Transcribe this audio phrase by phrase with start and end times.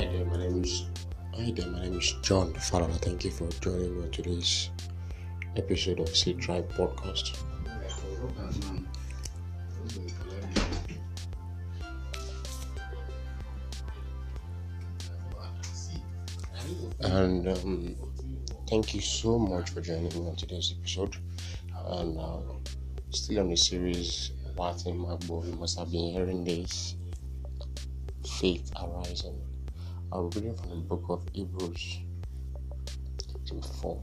[0.00, 0.86] Hi there, my name is
[1.34, 2.98] Hi there, my name is John Falala.
[3.02, 4.70] Thank you for joining me on today's
[5.58, 7.36] episode of Seed Drive Podcast.
[17.00, 17.94] And um,
[18.70, 21.14] thank you so much for joining me on today's episode.
[21.84, 22.38] And uh,
[23.10, 26.96] still on the series, What in my boy, must have been hearing this
[28.24, 29.49] faith arising.
[30.12, 32.00] I'm reading from the book of Hebrews,
[33.46, 34.02] chapter 4,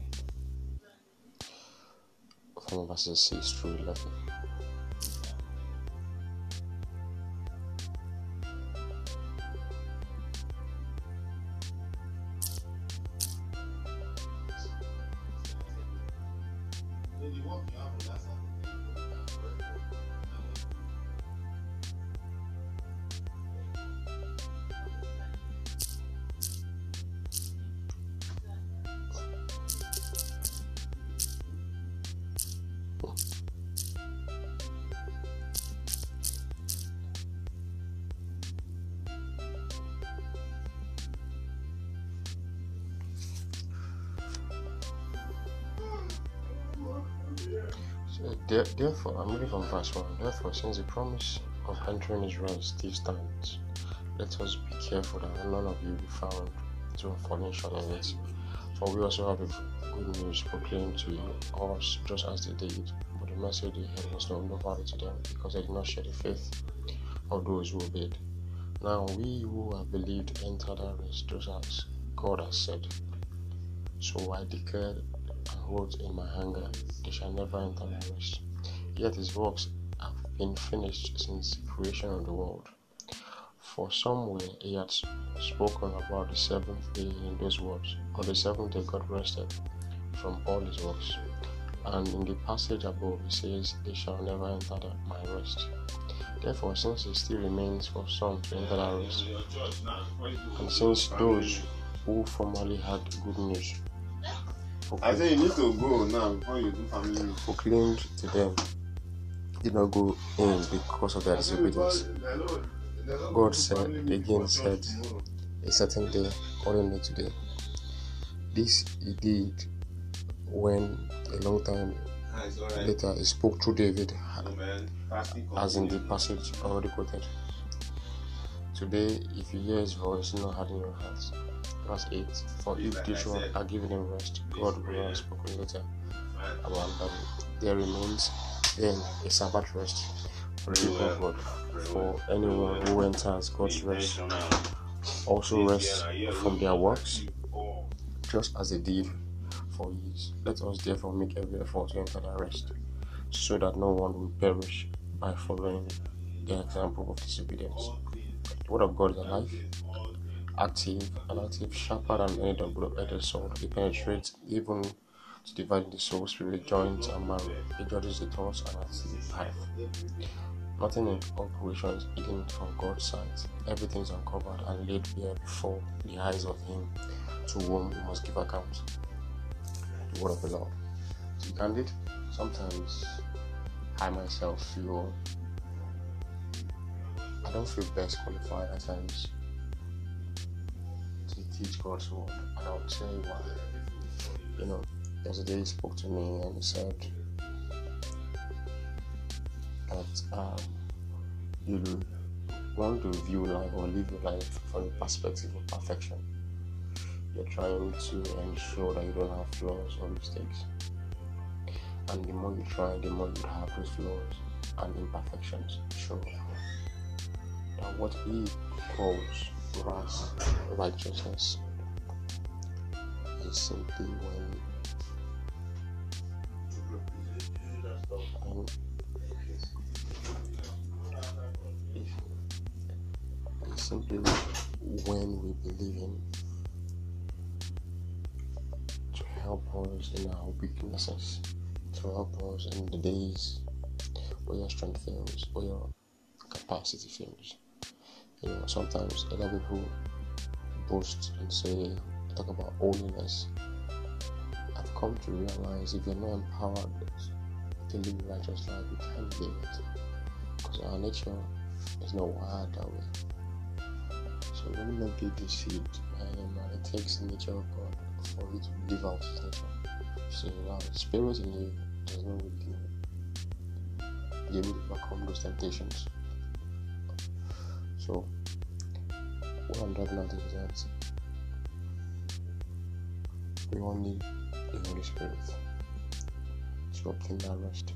[2.66, 4.12] from verses 6 through 11.
[48.48, 50.04] Therefore, I'm reading from verse 1.
[50.20, 53.58] Therefore, since the promise of entering his rest still stands,
[54.18, 56.50] let us be careful that none of you be found
[56.96, 58.14] to have fallen short of it.
[58.78, 62.90] For we also have a good news proclaimed to you, us, just as they did.
[63.20, 65.86] But the message they heard was not no value to them, because they did not
[65.86, 66.50] share the faith
[67.30, 68.16] of those who obeyed.
[68.82, 71.84] Now we who have believed enter that rest, just as
[72.16, 72.86] God has said.
[74.00, 75.02] So I declared
[75.52, 76.68] and wrote in my anger,
[77.04, 78.40] they shall never enter my rest.
[78.96, 79.68] Yet his works
[80.00, 82.68] have been finished since the creation of the world.
[83.60, 87.96] For somewhere he had spoken about the seventh day in those words.
[88.14, 89.54] On the seventh day God rested
[90.20, 91.16] from all his works.
[91.84, 95.68] And in the passage above he says, They shall never enter my rest.
[96.42, 99.24] Therefore, since it still remains for some to enter that rest,
[100.58, 101.60] and since those
[102.04, 103.74] who formerly had good news
[105.02, 107.32] I say you need to go now before you do family.
[107.44, 108.54] proclaimed to them
[109.62, 112.06] did not go in because of their disobedience.
[113.34, 114.86] God said, again said,
[115.66, 117.30] a certain day, accordingly today.
[118.54, 119.64] This he did
[120.50, 121.94] when a long time
[122.34, 122.44] ah,
[122.78, 124.12] later he spoke through David,
[124.46, 127.24] oh, as in the passage already quoted.
[128.74, 131.32] Today, if you hear his voice, not harden your hearts.
[131.88, 132.26] Verse 8
[132.62, 135.82] For if Joshua are given rest, God will have spoken later
[136.64, 137.10] about them.
[137.60, 138.30] There remains
[138.76, 140.28] then a Sabbath rest.
[140.64, 141.36] For the people of God.
[141.86, 144.20] For anyone who enters God's rest
[145.26, 146.04] also rests
[146.42, 147.24] from their works,
[148.30, 149.06] just as they did
[149.76, 150.32] for years.
[150.44, 152.72] Let us therefore make every effort to enter that rest,
[153.30, 154.88] so that no one will perish
[155.18, 155.88] by following
[156.44, 157.90] the example of disobedience.
[158.66, 159.52] The word of God is alive,
[160.58, 163.62] active, and active, sharper than any double-edged sword.
[163.62, 167.56] It penetrates even to dividing the soul, spirit, joints, and marrow.
[167.78, 169.54] It judges the thoughts and acts the path.
[170.80, 173.46] Nothing in all creation is hidden from God's sight.
[173.66, 176.88] Everything is uncovered and laid bare before the eyes of Him
[177.48, 178.82] to whom we must give account.
[180.14, 180.72] The word of the Lord.
[181.40, 181.90] To be candid,
[182.32, 183.04] sometimes
[184.00, 185.12] I myself feel
[187.44, 189.28] I don't feel best qualified at times
[191.58, 193.40] teach God's word, and I'll tell you why.
[194.58, 194.82] You know,
[195.24, 196.94] yesterday he spoke to me and he said
[199.88, 200.56] that um,
[201.66, 202.00] you
[202.76, 206.16] want to view life or live your life from the perspective of perfection.
[207.34, 210.64] You're trying to ensure that you don't have flaws or mistakes.
[212.10, 214.34] And the more you try, the more you have those flaws
[214.78, 216.20] and imperfections show.
[217.80, 218.46] That what he
[218.96, 219.50] calls
[219.84, 221.58] wrath, righteousness
[223.44, 224.60] is simply when
[228.48, 228.70] and
[233.74, 234.18] is simply
[235.06, 236.22] when we believe him
[239.14, 241.40] to help us in our weaknesses,
[241.92, 243.60] to help us in the days
[244.44, 245.90] where your strength fails, where your
[246.50, 247.56] capacity fails.
[248.42, 249.84] You know, sometimes other people
[250.88, 251.90] boast and say,
[252.36, 253.48] talk about holiness.
[254.76, 256.90] I've come to realize if you're not empowered
[257.88, 259.80] to live a righteous life, you can't live it.
[260.56, 261.36] Because our nature
[262.04, 263.04] is not wired that way.
[264.54, 268.60] So let me not be deceived um, it takes the nature of God for you
[268.60, 269.66] to live out His nature.
[270.30, 271.72] So now, the spirit in you
[272.06, 272.52] does not really
[274.50, 276.08] be able to overcome those temptations.
[278.08, 278.24] So,
[279.66, 280.86] what I'm driving at is that
[283.70, 284.24] we all need
[284.72, 285.36] the Holy Spirit
[286.94, 287.92] to obtain that rest.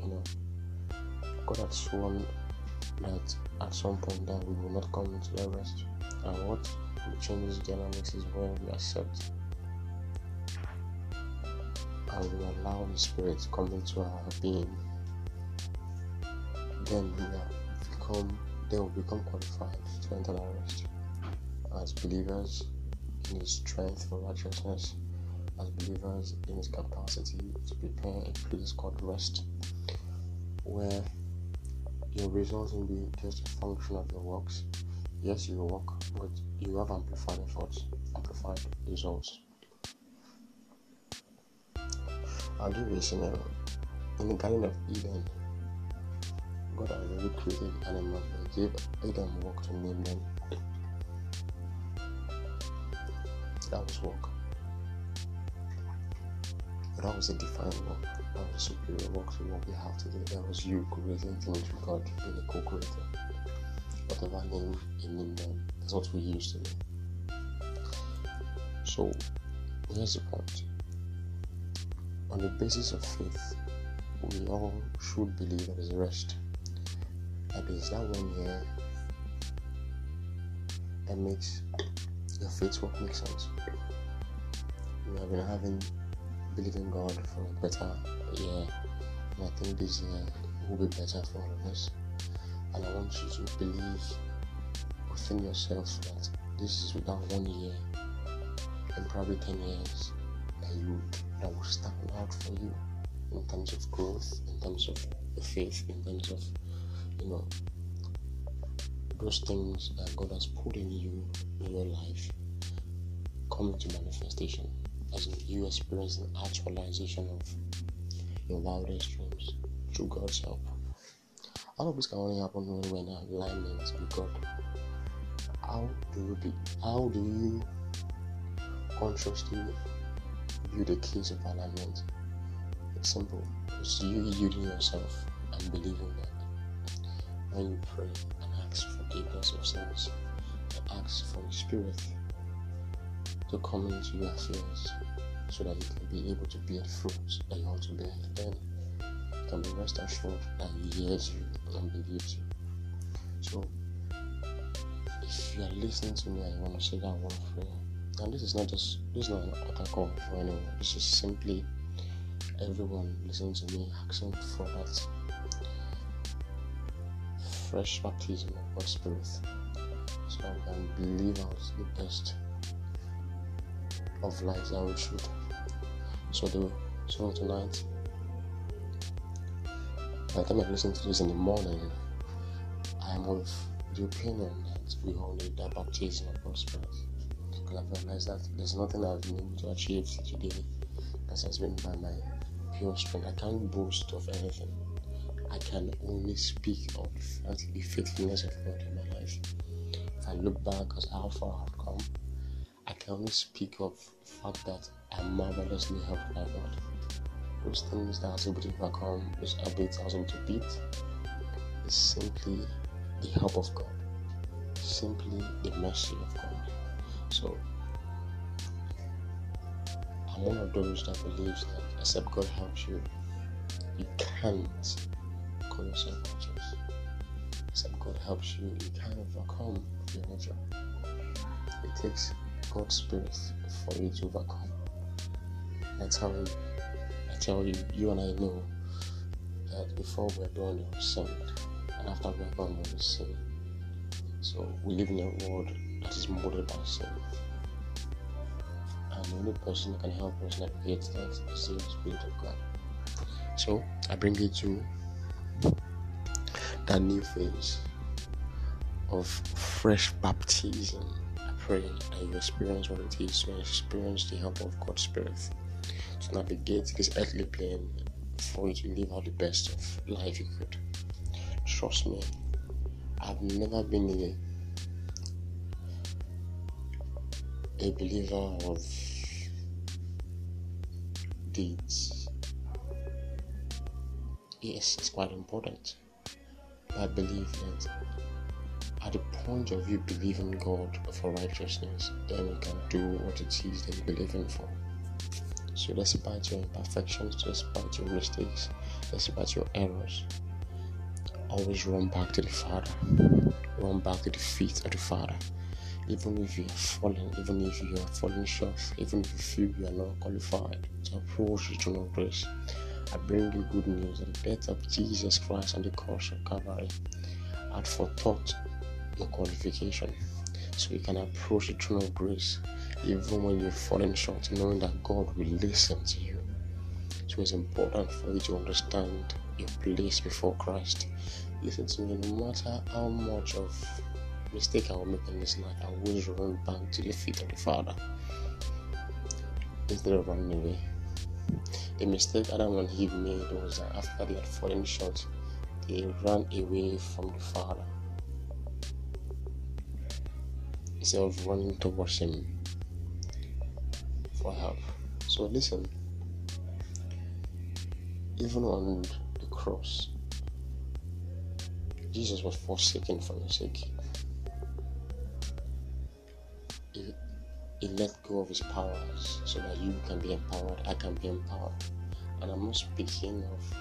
[0.00, 0.22] You know,
[1.46, 2.24] God has sworn
[3.02, 5.84] that at some point that we will not come into that rest.
[6.24, 6.70] And what
[7.20, 9.32] changes dynamics is when we accept
[12.12, 14.70] and we allow the Spirit to come into our being.
[16.84, 17.24] Then we
[17.96, 18.38] become
[18.70, 20.86] then will become qualified to enter that rest
[21.82, 22.64] as believers
[23.30, 24.94] in His strength for righteousness,
[25.60, 29.44] as believers in His capacity to prepare a place called rest,
[30.64, 31.02] where
[32.12, 34.64] your results will be just a function of your works.
[35.22, 35.86] Yes, you work,
[36.18, 36.30] but
[36.60, 37.84] you have amplified efforts,
[38.14, 39.40] amplified results.
[42.58, 43.40] I'll give you a scenario.
[44.20, 45.22] In the Garden of Eden,
[46.76, 48.22] God had already created animals,
[48.54, 50.20] He gave Adam work to name them.
[53.70, 54.28] That was work.
[57.02, 58.02] That was a defined work.
[58.34, 60.22] That was superior work to what we have today.
[60.34, 62.88] That was you creating things with God, being a co-creator.
[64.08, 66.70] Whatever name you name them, that's what we use today.
[68.84, 69.10] So
[69.92, 70.62] here's the point.
[72.30, 73.56] On the basis of faith,
[74.22, 76.36] we all should believe there is rest.
[77.68, 78.62] Is that one year
[81.06, 81.62] that makes
[82.40, 83.48] your faith work make sense.
[85.10, 85.82] We have been having
[86.54, 87.96] believing God for a better
[88.34, 88.66] year,
[89.36, 90.26] and I think this year
[90.68, 91.90] will be better for all of us.
[92.74, 94.02] And I want you to believe
[95.10, 96.30] within yourself that
[96.60, 97.74] this is without one year
[98.96, 100.12] and probably 10 years
[100.62, 101.00] that you
[101.40, 102.72] that will stand out for you
[103.32, 106.40] in terms of growth, in terms of faith, in terms of
[107.20, 107.46] you know
[109.20, 111.26] those things that God has put in you
[111.60, 112.30] in your life
[113.50, 114.68] coming to manifestation
[115.14, 117.40] as you experience the actualization of
[118.48, 119.54] your wildest dreams
[119.94, 120.60] through God's help.
[121.78, 124.30] All of this can only happen when we're in alignment with God.
[125.62, 126.52] How do you be
[126.82, 127.62] how do you
[128.98, 129.62] consciously
[130.72, 132.02] view the case of alignment?
[132.96, 133.46] It's simple.
[133.80, 136.35] It's you yielding yourself and believing that
[137.56, 138.04] when you pray
[138.42, 140.10] and ask forgiveness of sins,
[140.76, 142.02] and ask for the Spirit
[143.50, 144.92] to come into your affairs
[145.48, 147.16] so that you can be able to bear fruit
[147.50, 148.54] and want to bear, then
[149.00, 152.42] you can be rest assured that He hears you and believes you.
[153.40, 153.64] So,
[155.22, 157.72] if you are listening to me and you want to say that one prayer,
[158.22, 160.60] and this is not just this is not an altar call for anyone.
[160.78, 161.64] This is simply
[162.60, 165.06] everyone listening to me asking for that
[167.70, 169.26] fresh baptism of God's Spirit,
[170.28, 172.34] so I can believe out the best
[174.22, 175.22] of life that we should.
[176.30, 176.70] So the
[177.08, 177.84] so tonight,
[180.34, 181.80] by the time I listen to this in the morning,
[183.02, 183.50] I am of
[183.94, 186.88] the opinion that we all need that baptism of God's Spirit.
[187.50, 190.50] Because I've realized that there's nothing I've been able to achieve today
[191.28, 192.14] that has been by my
[192.76, 193.26] pure strength.
[193.26, 194.68] I can't boast of anything.
[195.50, 197.08] I can only speak of
[197.72, 199.38] the faithfulness of God in my life.
[199.92, 201.98] If I look back at how far I've come,
[202.86, 203.92] I can only speak of
[204.24, 206.76] the fact that I'm marvelously helped by God.
[207.64, 210.80] Those things that I was able to overcome, those habits I was able to beat,
[211.86, 212.60] is simply
[213.20, 213.86] the help of God,
[214.74, 216.70] simply the mercy of God.
[217.28, 217.56] So,
[220.34, 223.00] I'm one of those that believes that except God helps you,
[223.98, 224.96] you can't
[225.76, 226.74] call yourself righteous.
[227.68, 229.82] Except God helps you, you can't overcome
[230.14, 230.56] your nature.
[231.84, 232.32] It takes
[232.72, 233.38] God's Spirit
[233.84, 234.70] for you to overcome.
[235.98, 238.62] That's how I tell you, you and I know
[239.70, 241.52] that before we're born, we were sinned,
[241.98, 243.36] and after we're born, we are sin.
[244.40, 245.68] So we live in a world
[246.02, 247.08] that is molded by sin.
[249.12, 252.54] And the only person that can help us navigate that is the Spirit of God.
[253.56, 254.82] So I bring you to
[256.86, 257.78] that new phase
[259.10, 261.04] of fresh baptism.
[261.38, 265.50] I pray that you experience what it is to experience the help of God's Spirit
[266.20, 267.88] to navigate this earthly plane
[268.38, 270.76] for you to live out the best of life you could.
[271.66, 272.20] Trust me,
[273.20, 274.38] I've never been in
[277.80, 278.78] a believer of
[281.52, 282.15] deeds.
[284.66, 285.94] Yes, it's quite important.
[286.98, 287.86] I believe that
[289.00, 293.64] at the point of you believing God for righteousness, then you can do what it
[293.64, 294.68] is that you believe in for.
[295.74, 298.68] So despite your imperfections, despite your mistakes,
[299.12, 300.24] despite your errors,
[301.48, 302.90] always run back to the Father.
[303.78, 305.36] Run back to the feet of the Father.
[306.08, 309.80] Even if you are falling, even if you are falling short, even if you feel
[309.80, 312.44] you are not qualified to approach the throne of grace,
[313.12, 316.88] I bring you good news the death of Jesus Christ on the cross of Calvary
[317.74, 318.54] had forethought
[319.18, 320.12] your qualification
[320.76, 322.58] so you can approach the throne of grace
[323.04, 326.38] even when you're falling short, knowing that God will listen to you.
[327.28, 331.06] So it's important for you to understand your place before Christ.
[331.62, 333.84] Listen to me, no matter how much of
[334.52, 337.48] mistake I will make in this life, I always run back to the feet of
[337.48, 337.94] the Father
[339.88, 340.78] instead of running away.
[341.98, 345.26] The mistake Adam and Eve made was that after they had fallen short,
[345.88, 347.84] they ran away from the Father
[351.00, 352.46] instead of running towards Him
[354.32, 354.78] for help.
[355.26, 355.88] So, listen,
[358.38, 359.02] even on
[359.40, 360.08] the cross,
[362.12, 363.90] Jesus was forsaken for your sake.
[367.80, 371.28] He let go of his powers so that you can be empowered, I can be
[371.28, 371.72] empowered.
[372.40, 373.76] And I'm not speaking of,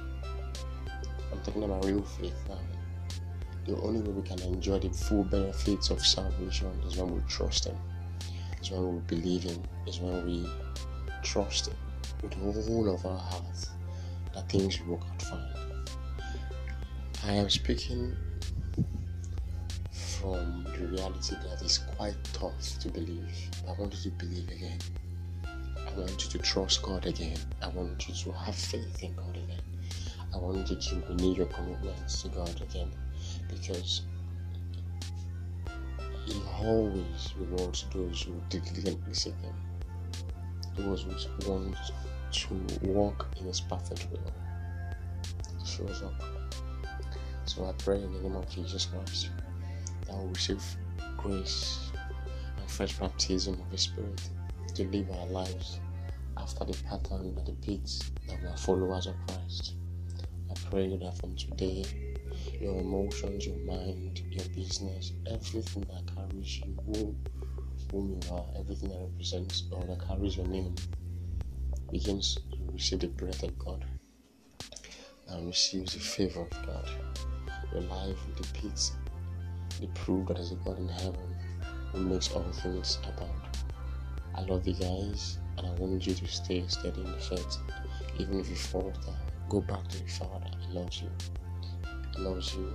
[1.32, 2.60] I'm talking about real faith now.
[3.66, 7.66] The only way we can enjoy the full benefits of salvation is when we trust
[7.66, 7.78] Him,
[8.62, 10.48] is when we believe Him, is when we
[11.24, 11.76] trust Him
[12.22, 13.70] with all of our hearts
[14.34, 15.86] that things will work out fine.
[17.24, 18.16] I am speaking
[20.26, 23.30] from the reality that is quite tough to believe.
[23.68, 24.80] I want you to believe again.
[25.46, 27.38] I want you to trust God again.
[27.62, 29.62] I want you to have faith in God again.
[30.34, 32.92] I want you to renew your commitments to God again
[33.50, 34.02] because
[36.26, 39.54] He always rewards those who diligently seek Him,
[40.76, 41.78] those who want
[42.32, 44.34] to walk in His perfect will.
[45.60, 46.20] He shows up.
[47.46, 49.30] So I pray in the name of Jesus Christ
[50.08, 50.64] that we receive
[51.18, 51.92] grace
[52.58, 54.22] and fresh baptism of the Spirit
[54.76, 55.80] to live our lives
[56.38, 59.74] after the pattern the beats that we are followers of Christ.
[60.50, 61.86] I pray that from today,
[62.60, 67.16] your emotions, your mind, your business, everything that carries you, who,
[67.92, 70.76] whom you are, everything that represents or that carries your name,
[71.92, 73.86] begins to receive the breath of God
[75.30, 76.90] and receives the favor of God.
[77.74, 78.94] Your life depicts
[79.80, 81.36] the proof that is a God in heaven
[81.92, 83.32] who makes all things abound.
[84.36, 87.58] I love you guys and I want you to stay steady in the faith.
[88.20, 89.14] Even if you falter,
[89.50, 90.50] go back to the Father.
[90.60, 91.10] He loves you.
[92.16, 92.74] He loves you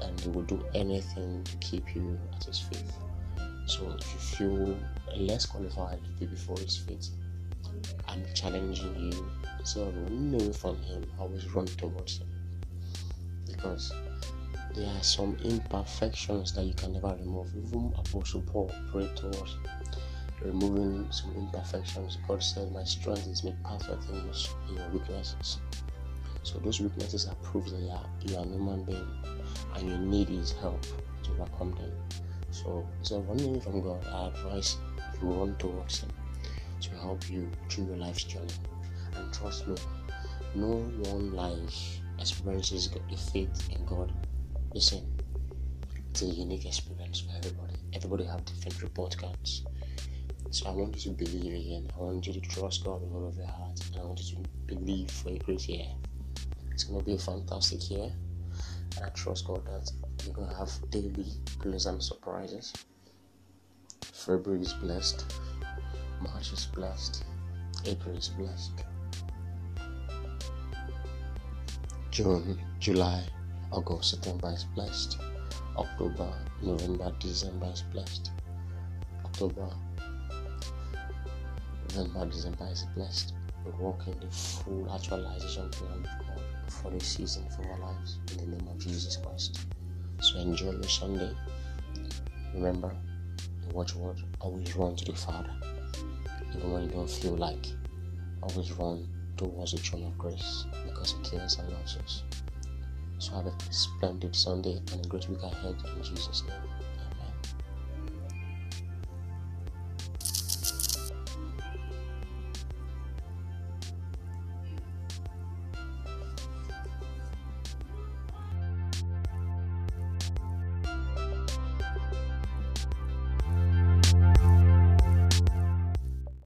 [0.00, 2.90] and he will do anything to keep you at his feet.
[3.66, 4.78] So if you feel
[5.16, 7.08] less qualified to be before his feet,
[8.06, 9.26] I'm challenging you
[9.76, 12.28] of running away from him, always run towards him.
[13.46, 13.92] Because
[14.78, 17.48] there are some imperfections that you can never remove.
[17.56, 19.56] Even Apostle Paul prayed towards
[20.40, 22.18] removing some imperfections.
[22.28, 25.58] God said, My strength is made perfect in your, weaknesses.
[26.44, 29.08] So those weaknesses are proof that you are, you are a human being
[29.74, 30.80] and you need his help
[31.24, 31.92] to overcome them.
[32.52, 34.76] So instead of running from God, uh, I advise
[35.20, 36.10] you run towards him
[36.82, 38.46] to help you through your life's journey.
[39.16, 39.76] And trust me,
[40.54, 40.76] no
[41.10, 44.12] one life experiences the faith in God
[44.76, 45.06] same.
[46.10, 47.74] It's a unique experience for everybody.
[47.94, 49.64] Everybody have different report cards.
[50.50, 51.90] So I want you to believe again.
[51.96, 53.80] I want you to trust God with all of your heart.
[53.92, 55.86] And I want you to believe for a great year.
[56.72, 58.10] It's gonna be a fantastic year.
[58.96, 59.90] And I trust God that
[60.24, 61.26] you're gonna have daily
[61.60, 62.72] pleasant surprises.
[64.00, 65.24] February is blessed.
[66.20, 67.24] March is blessed.
[67.86, 68.84] April is blessed.
[72.10, 73.22] June, July,
[73.70, 75.18] August, September is blessed.
[75.76, 76.32] October,
[76.62, 78.30] November, December is blessed.
[79.24, 79.68] October,
[81.94, 83.34] November, December is blessed.
[83.64, 88.18] We walk in the full actualization plan of God for this season for our lives
[88.32, 89.66] in the name of Jesus Christ.
[90.20, 91.32] So enjoy your Sunday.
[92.54, 92.94] Remember
[93.66, 95.54] the watchword always run to the Father.
[96.56, 97.66] Even when you don't feel like
[98.42, 99.06] always run
[99.36, 102.22] towards the throne of grace because he cares and loves us.
[103.18, 106.77] So have a splendid Sunday and a great week ahead in Jesus' name.